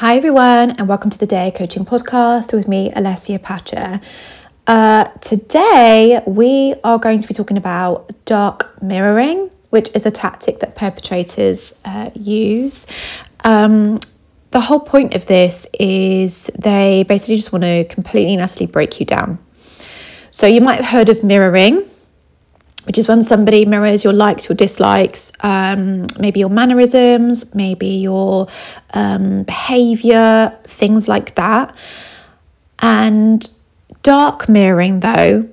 [0.00, 4.02] Hi, everyone, and welcome to the Dea Coaching Podcast with me, Alessia Pacha.
[4.66, 10.60] Uh, today, we are going to be talking about dark mirroring, which is a tactic
[10.60, 12.86] that perpetrators uh, use.
[13.42, 13.98] Um,
[14.50, 19.00] the whole point of this is they basically just want to completely and utterly break
[19.00, 19.38] you down.
[20.30, 21.88] So, you might have heard of mirroring
[22.86, 28.46] which is when somebody mirrors your likes, your dislikes, um, maybe your mannerisms, maybe your
[28.94, 31.74] um, behavior, things like that.
[32.78, 33.46] And
[34.02, 35.48] dark mirroring, though,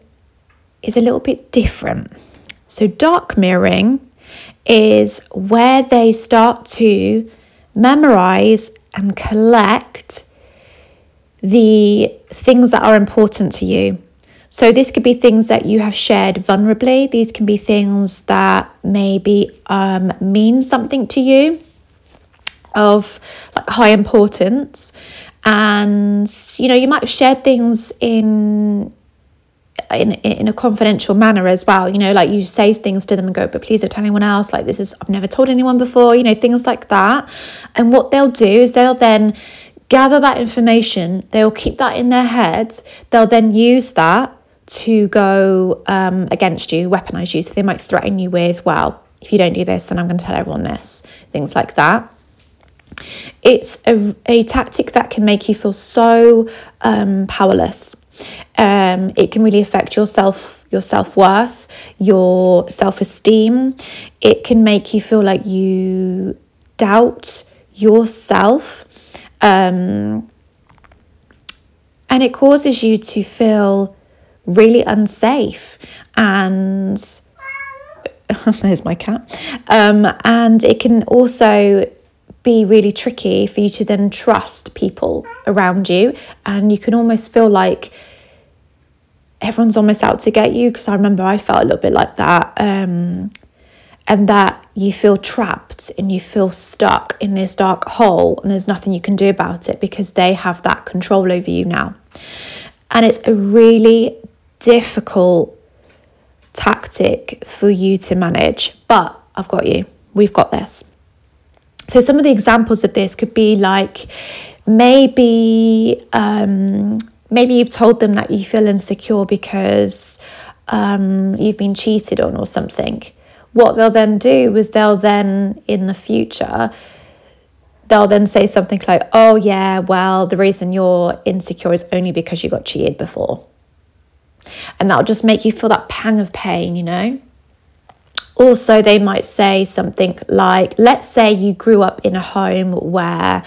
[0.83, 2.11] is a little bit different.
[2.67, 3.99] So, dark mirroring
[4.65, 7.29] is where they start to
[7.73, 10.25] memorize and collect
[11.41, 14.02] the things that are important to you.
[14.53, 17.09] So, this could be things that you have shared vulnerably.
[17.09, 21.59] These can be things that maybe um, mean something to you
[22.75, 23.19] of
[23.55, 24.93] like high importance.
[25.43, 28.93] And, you know, you might have shared things in
[29.91, 31.89] in, in a confidential manner as well.
[31.89, 34.21] You know like you say things to them and go but please don't tell anyone
[34.21, 34.53] else.
[34.53, 37.27] Like this is i've never told anyone before you know things like that.
[37.73, 39.35] And what they'll do is they'll then
[39.89, 41.27] gather that information.
[41.31, 42.83] They'll keep that in their heads.
[43.09, 47.41] They'll then use that to go um, against you, weaponize you.
[47.41, 50.17] So they might threaten you with, well, if you don't do this, then I'm going
[50.17, 52.09] to tell everyone this, things like that.
[53.41, 56.49] It's a, a tactic that can make you feel so
[56.81, 57.95] um, powerless.
[58.57, 61.67] Um, it can really affect your self, your self worth,
[61.97, 63.75] your self esteem.
[64.21, 66.37] It can make you feel like you
[66.77, 68.85] doubt yourself.
[69.41, 70.29] Um,
[72.09, 73.95] and it causes you to feel
[74.45, 75.77] really unsafe.
[76.15, 76.97] And
[78.61, 79.39] there's my cat.
[79.67, 81.89] Um, and it can also
[82.43, 86.15] be really tricky for you to then trust people around you.
[86.45, 87.91] And you can almost feel like
[89.41, 92.15] everyone's almost out to get you because i remember i felt a little bit like
[92.17, 92.53] that.
[92.57, 93.31] Um,
[94.07, 98.67] and that you feel trapped and you feel stuck in this dark hole and there's
[98.67, 101.95] nothing you can do about it because they have that control over you now.
[102.91, 104.17] And it's a really
[104.63, 105.59] difficult
[106.53, 109.85] tactic for you to manage, but I've got you.
[110.13, 110.83] We've got this.
[111.87, 114.07] So, some of the examples of this could be like
[114.65, 116.97] maybe um,
[117.29, 120.17] maybe you've told them that you feel insecure because
[120.69, 123.03] um, you've been cheated on or something.
[123.51, 126.71] What they'll then do is they'll then in the future
[127.89, 132.43] they'll then say something like, "Oh yeah, well the reason you're insecure is only because
[132.43, 133.45] you got cheated before."
[134.79, 137.19] And that'll just make you feel that pang of pain, you know?
[138.35, 143.43] Also, they might say something like, let's say you grew up in a home where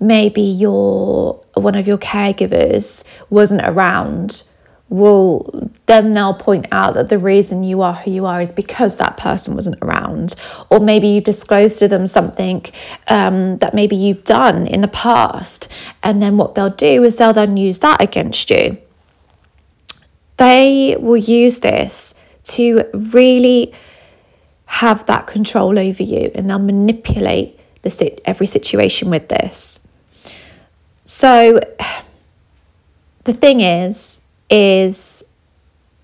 [0.00, 4.44] maybe your one of your caregivers wasn't around.
[4.90, 8.96] Well then they'll point out that the reason you are who you are is because
[8.96, 10.34] that person wasn't around.
[10.70, 12.64] Or maybe you disclose to them something
[13.08, 15.68] um, that maybe you've done in the past.
[16.02, 18.78] And then what they'll do is they'll then use that against you
[20.36, 22.14] they will use this
[22.44, 23.72] to really
[24.66, 29.86] have that control over you and they'll manipulate the every situation with this.
[31.04, 31.60] So
[33.24, 35.24] the thing is is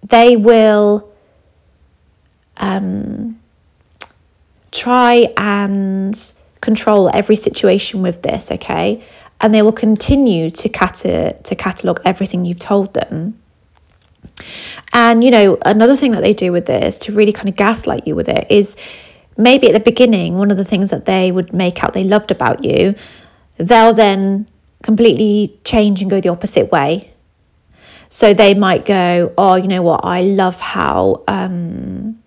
[0.09, 1.11] they will
[2.57, 3.39] um,
[4.73, 9.03] try and control every situation with this, okay?
[9.41, 13.41] And they will continue to to catalog everything you've told them
[14.93, 18.07] and, you know, another thing that they do with this to really kind of gaslight
[18.07, 18.77] you with it is
[19.37, 22.31] maybe at the beginning, one of the things that they would make out they loved
[22.31, 22.95] about you,
[23.57, 24.47] they'll then
[24.83, 27.11] completely change and go the opposite way.
[28.09, 32.21] So they might go, oh, you know what, I love how um,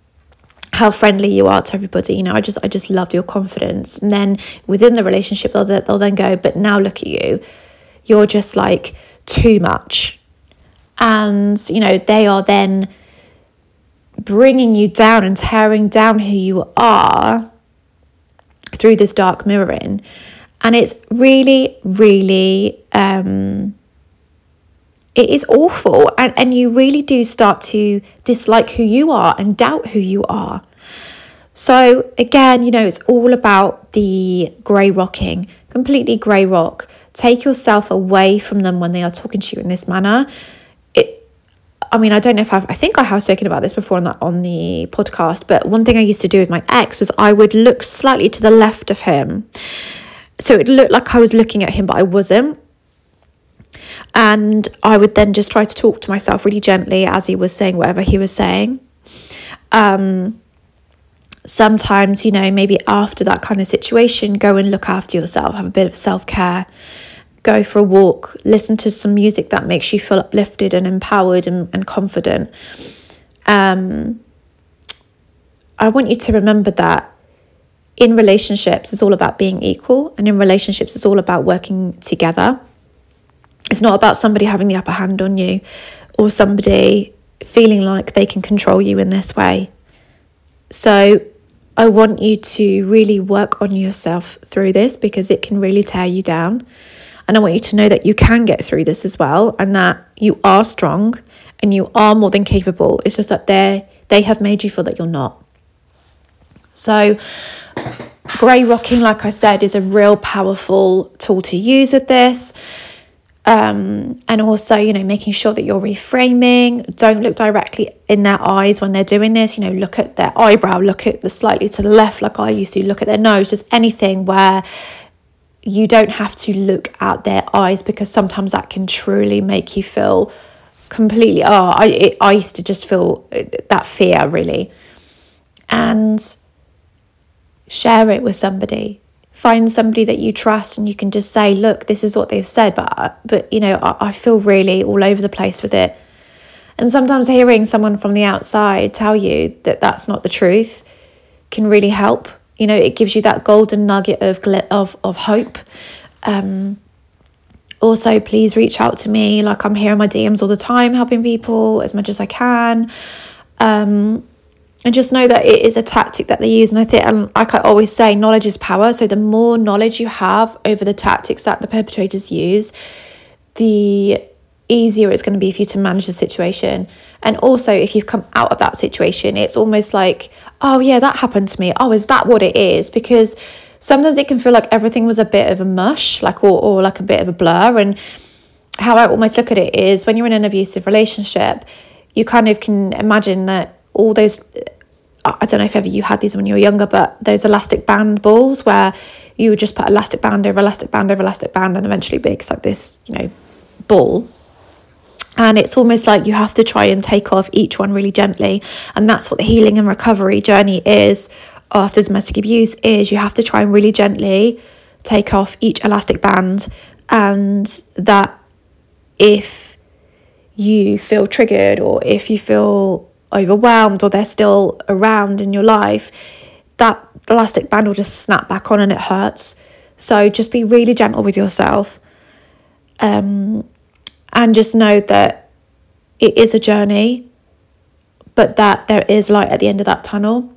[0.71, 2.15] how friendly you are to everybody.
[2.15, 3.97] You know, I just I just love your confidence.
[3.97, 7.43] And then within the relationship, they'll they'll then go, but now look at you,
[8.05, 8.95] you're just like
[9.25, 10.19] too much
[11.03, 12.87] and you know they are then
[14.17, 17.51] bringing you down and tearing down who you are
[18.71, 20.01] through this dark mirroring.
[20.61, 23.75] And it's really really um
[25.13, 26.09] it is awful.
[26.17, 30.23] And, and you really do start to dislike who you are and doubt who you
[30.23, 30.63] are.
[31.53, 36.87] So again you know it's all about the grey rocking completely grey rock.
[37.11, 40.27] Take yourself away from them when they are talking to you in this manner
[41.93, 43.97] I mean, I don't know if I've, I think I have spoken about this before
[43.97, 46.99] on the, on the podcast, but one thing I used to do with my ex
[46.99, 49.47] was I would look slightly to the left of him
[50.39, 52.59] So it looked like I was looking at him, but I wasn't.
[54.15, 57.55] And I would then just try to talk to myself really gently as he was
[57.55, 58.79] saying whatever he was saying.
[59.71, 60.41] Um,
[61.45, 65.65] sometimes, you know, maybe after that kind of situation, go and look after yourself, have
[65.65, 66.65] a bit of self care,
[67.43, 71.45] go for a walk, listen to some music that makes you feel uplifted and empowered
[71.45, 72.49] and, and confident.
[73.45, 74.21] Um,
[75.77, 77.13] I want you to remember that
[77.97, 82.59] in relationships, it's all about being equal, and in relationships, it's all about working together.
[83.69, 85.61] It's not about somebody having the upper hand on you
[86.17, 87.13] or somebody
[87.43, 89.69] feeling like they can control you in this way.
[90.69, 91.21] So,
[91.75, 96.05] I want you to really work on yourself through this because it can really tear
[96.05, 96.67] you down.
[97.27, 99.75] And I want you to know that you can get through this as well and
[99.75, 101.15] that you are strong
[101.61, 103.01] and you are more than capable.
[103.05, 105.43] It's just that they they have made you feel that you're not.
[106.73, 107.17] So
[108.39, 112.53] grey rocking, like I said, is a real powerful tool to use with this.
[113.45, 116.95] Um, and also, you know, making sure that you're reframing.
[116.95, 119.57] Don't look directly in their eyes when they're doing this.
[119.57, 122.51] You know, look at their eyebrow, look at the slightly to the left, like I
[122.51, 124.63] used to, look at their nose, just anything where
[125.63, 129.83] you don't have to look at their eyes because sometimes that can truly make you
[129.83, 130.31] feel
[130.89, 131.43] completely.
[131.43, 134.71] Oh, I, it, I used to just feel uh, that fear really.
[135.69, 136.19] And
[137.67, 139.01] share it with somebody
[139.43, 142.45] find somebody that you trust and you can just say look this is what they've
[142.45, 145.97] said but but you know I, I feel really all over the place with it
[146.77, 150.85] and sometimes hearing someone from the outside tell you that that's not the truth
[151.51, 152.29] can really help
[152.63, 154.39] you know it gives you that golden nugget of
[154.71, 155.57] of of hope
[156.23, 156.79] um,
[157.81, 160.93] also please reach out to me like i'm here in my dms all the time
[160.93, 162.89] helping people as much as i can
[163.59, 164.25] um,
[164.85, 166.71] and just know that it is a tactic that they use.
[166.71, 168.91] And I think, and like I always say, knowledge is power.
[168.91, 172.73] So the more knowledge you have over the tactics that the perpetrators use,
[173.55, 174.21] the
[174.69, 176.87] easier it's going to be for you to manage the situation.
[177.23, 180.29] And also, if you've come out of that situation, it's almost like,
[180.61, 181.73] oh, yeah, that happened to me.
[181.79, 182.89] Oh, is that what it is?
[182.89, 183.35] Because
[183.79, 186.81] sometimes it can feel like everything was a bit of a mush, like, or, or
[186.81, 187.79] like a bit of a blur.
[187.79, 187.97] And
[188.77, 191.65] how I almost look at it is when you're in an abusive relationship,
[192.13, 194.39] you kind of can imagine that all those
[195.25, 197.85] I don't know if ever you had these when you were younger, but those elastic
[197.85, 198.93] band balls where
[199.37, 202.49] you would just put elastic band over elastic band over elastic band and eventually makes
[202.49, 203.31] like this, you know,
[203.87, 204.27] ball.
[205.35, 208.61] And it's almost like you have to try and take off each one really gently.
[208.95, 211.29] And that's what the healing and recovery journey is
[211.71, 214.61] after domestic abuse is you have to try and really gently
[215.01, 216.67] take off each elastic band
[217.09, 218.39] and that
[219.19, 219.77] if
[220.55, 226.11] you feel triggered or if you feel overwhelmed or they're still around in your life,
[226.77, 229.55] that elastic band will just snap back on and it hurts.
[229.97, 231.99] So just be really gentle with yourself.
[232.99, 233.67] Um,
[234.33, 235.49] and just know that
[236.19, 237.29] it is a journey,
[238.35, 240.51] but that there is light at the end of that tunnel.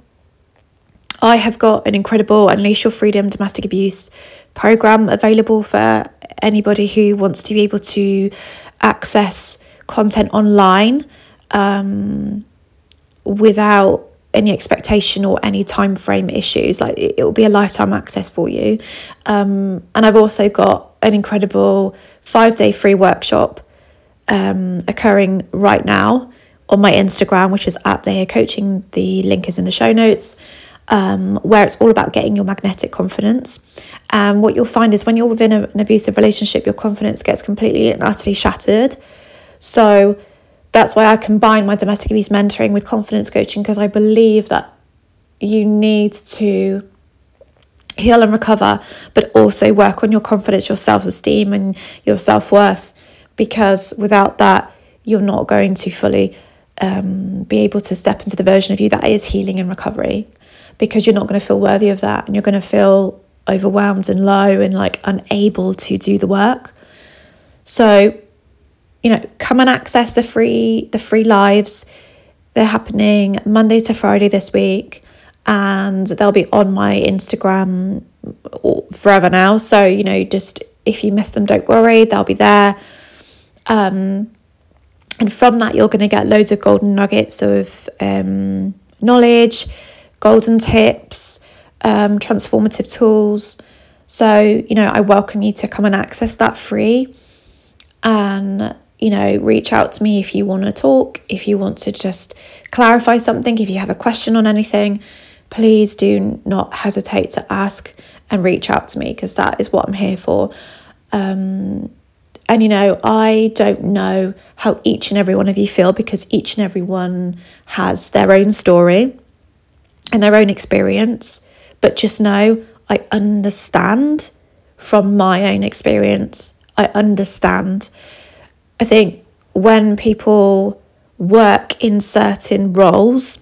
[1.22, 4.10] I have got an incredible Unleash Your Freedom domestic abuse
[4.54, 6.04] program available for
[6.42, 8.30] anybody who wants to be able to
[8.82, 11.04] access content online.
[11.50, 12.44] Um,
[13.26, 18.28] without any expectation or any time frame issues like it, will be a lifetime access
[18.28, 18.78] for you
[19.24, 23.65] um, and i've also got an incredible five day free workshop
[24.28, 26.32] um, occurring right now
[26.68, 28.84] on my instagram which is at Dea coaching.
[28.92, 30.36] The link is in the show notes
[30.88, 33.66] um, where it's all about getting your magnetic confidence.
[34.10, 37.42] And what you'll find is when you're within a, an abusive relationship your confidence gets
[37.42, 38.96] completely and utterly shattered.
[39.58, 40.18] So
[40.72, 44.72] that's why I combine my domestic abuse mentoring with confidence coaching because I believe that
[45.40, 46.88] you need to
[47.96, 48.80] heal and recover,
[49.14, 52.92] but also work on your confidence, your self esteem, and your self worth.
[53.36, 54.72] Because without that,
[55.04, 56.36] you're not going to fully
[56.80, 60.26] um, be able to step into the version of you that is healing and recovery.
[60.78, 64.08] Because you're not going to feel worthy of that, and you're going to feel overwhelmed
[64.08, 66.74] and low and like unable to do the work.
[67.64, 68.18] So,
[69.02, 71.86] you know, come and access the free the free lives.
[72.54, 75.02] They're happening Monday to Friday this week,
[75.46, 78.04] and they'll be on my Instagram
[78.92, 79.56] forever now.
[79.56, 82.76] So you know, just if you miss them, don't worry, they'll be there.
[83.68, 84.30] Um,
[85.18, 89.66] and from that, you're going to get loads of golden nuggets of um, knowledge,
[90.20, 91.40] golden tips,
[91.82, 93.58] um, transformative tools.
[94.06, 97.14] So, you know, I welcome you to come and access that free.
[98.02, 101.78] And you know, reach out to me if you want to talk, if you want
[101.78, 102.34] to just
[102.70, 105.00] clarify something, if you have a question on anything,
[105.50, 107.94] please do not hesitate to ask.
[108.28, 110.50] and reach out to me because that is what I'm here for.
[111.12, 111.90] Um,
[112.48, 116.26] and you know, I don't know how each and every one of you feel because
[116.30, 119.18] each and every one has their own story
[120.12, 121.46] and their own experience.
[121.80, 124.30] But just know I understand
[124.76, 126.54] from my own experience.
[126.76, 127.90] I understand.
[128.78, 130.80] I think when people
[131.18, 133.38] work in certain roles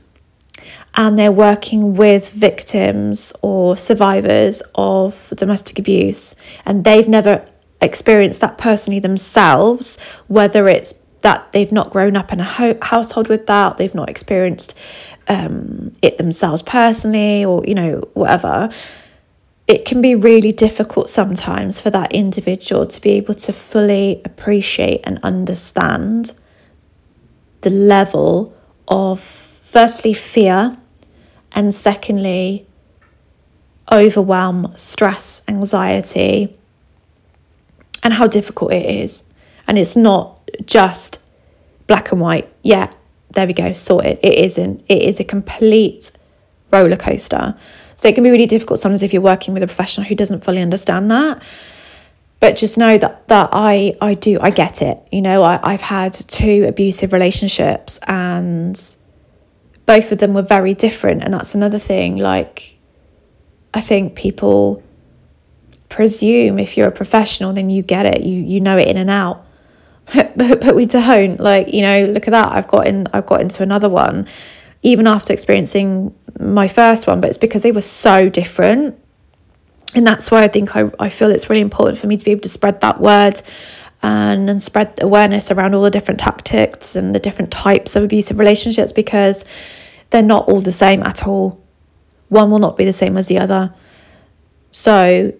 [0.94, 7.44] and they're working with victims or survivors of domestic abuse and they've never
[7.84, 13.28] experienced that personally themselves, whether it's that they've not grown up in a ho- household
[13.28, 14.76] with that, they've not experienced
[15.28, 18.68] um, it themselves personally, or you know, whatever.
[19.66, 25.00] It can be really difficult sometimes for that individual to be able to fully appreciate
[25.04, 26.34] and understand
[27.62, 28.54] the level
[28.86, 29.20] of,
[29.62, 30.76] firstly, fear,
[31.52, 32.66] and secondly,
[33.90, 36.54] overwhelm, stress, anxiety,
[38.04, 39.32] and how difficult it is.
[39.66, 41.22] And it's not just
[41.86, 42.52] black and white.
[42.62, 42.92] Yeah,
[43.30, 44.18] there we go, sorted.
[44.22, 44.84] It isn't.
[44.88, 46.12] It is a complete
[46.70, 47.56] roller coaster.
[47.96, 50.44] So it can be really difficult sometimes if you're working with a professional who doesn't
[50.44, 51.42] fully understand that.
[52.40, 54.98] But just know that that I I do I get it.
[55.10, 58.78] You know, I, I've had two abusive relationships and
[59.86, 61.22] both of them were very different.
[61.24, 62.18] And that's another thing.
[62.18, 62.76] Like
[63.72, 64.82] I think people
[65.94, 68.22] presume if you're a professional then you get it.
[68.22, 69.44] You you know it in and out.
[70.36, 71.40] But, but, we don't.
[71.40, 72.48] Like, you know, look at that.
[72.52, 74.26] I've got in I've got into another one
[74.82, 79.00] even after experiencing my first one, but it's because they were so different.
[79.94, 82.32] And that's why I think I, I feel it's really important for me to be
[82.32, 83.40] able to spread that word
[84.02, 88.38] and, and spread awareness around all the different tactics and the different types of abusive
[88.38, 89.46] relationships because
[90.10, 91.64] they're not all the same at all.
[92.28, 93.74] One will not be the same as the other.
[94.70, 95.32] So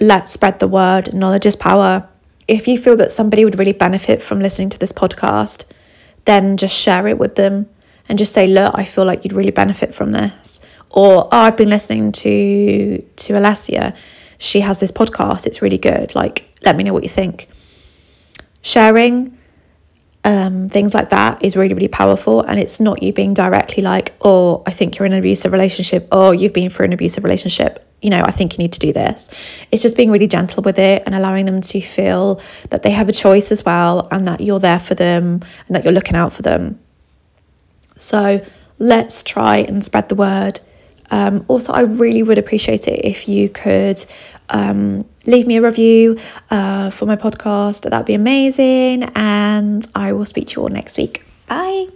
[0.00, 1.12] let's spread the word.
[1.14, 2.08] Knowledge is power.
[2.46, 5.64] If you feel that somebody would really benefit from listening to this podcast,
[6.24, 7.68] then just share it with them
[8.08, 10.60] and just say, look, I feel like you'd really benefit from this.
[10.90, 13.94] Or oh, I've been listening to to Alessia.
[14.38, 15.46] She has this podcast.
[15.46, 16.14] It's really good.
[16.14, 17.48] Like, let me know what you think.
[18.62, 19.36] Sharing
[20.24, 22.42] um, things like that is really, really powerful.
[22.42, 26.08] And it's not you being directly like, oh, I think you're in an abusive relationship,
[26.12, 27.84] or you've been through an abusive relationship.
[28.02, 29.30] You know, I think you need to do this.
[29.72, 32.40] It's just being really gentle with it and allowing them to feel
[32.70, 35.84] that they have a choice as well and that you're there for them and that
[35.84, 36.78] you're looking out for them.
[37.96, 38.40] So
[38.78, 40.60] let's try and spread the word.
[41.10, 44.04] Um, also, I really would appreciate it if you could
[44.50, 46.18] um, leave me a review
[46.50, 47.88] uh, for my podcast.
[47.88, 49.04] That'd be amazing.
[49.14, 51.24] And I will speak to you all next week.
[51.46, 51.88] Bye.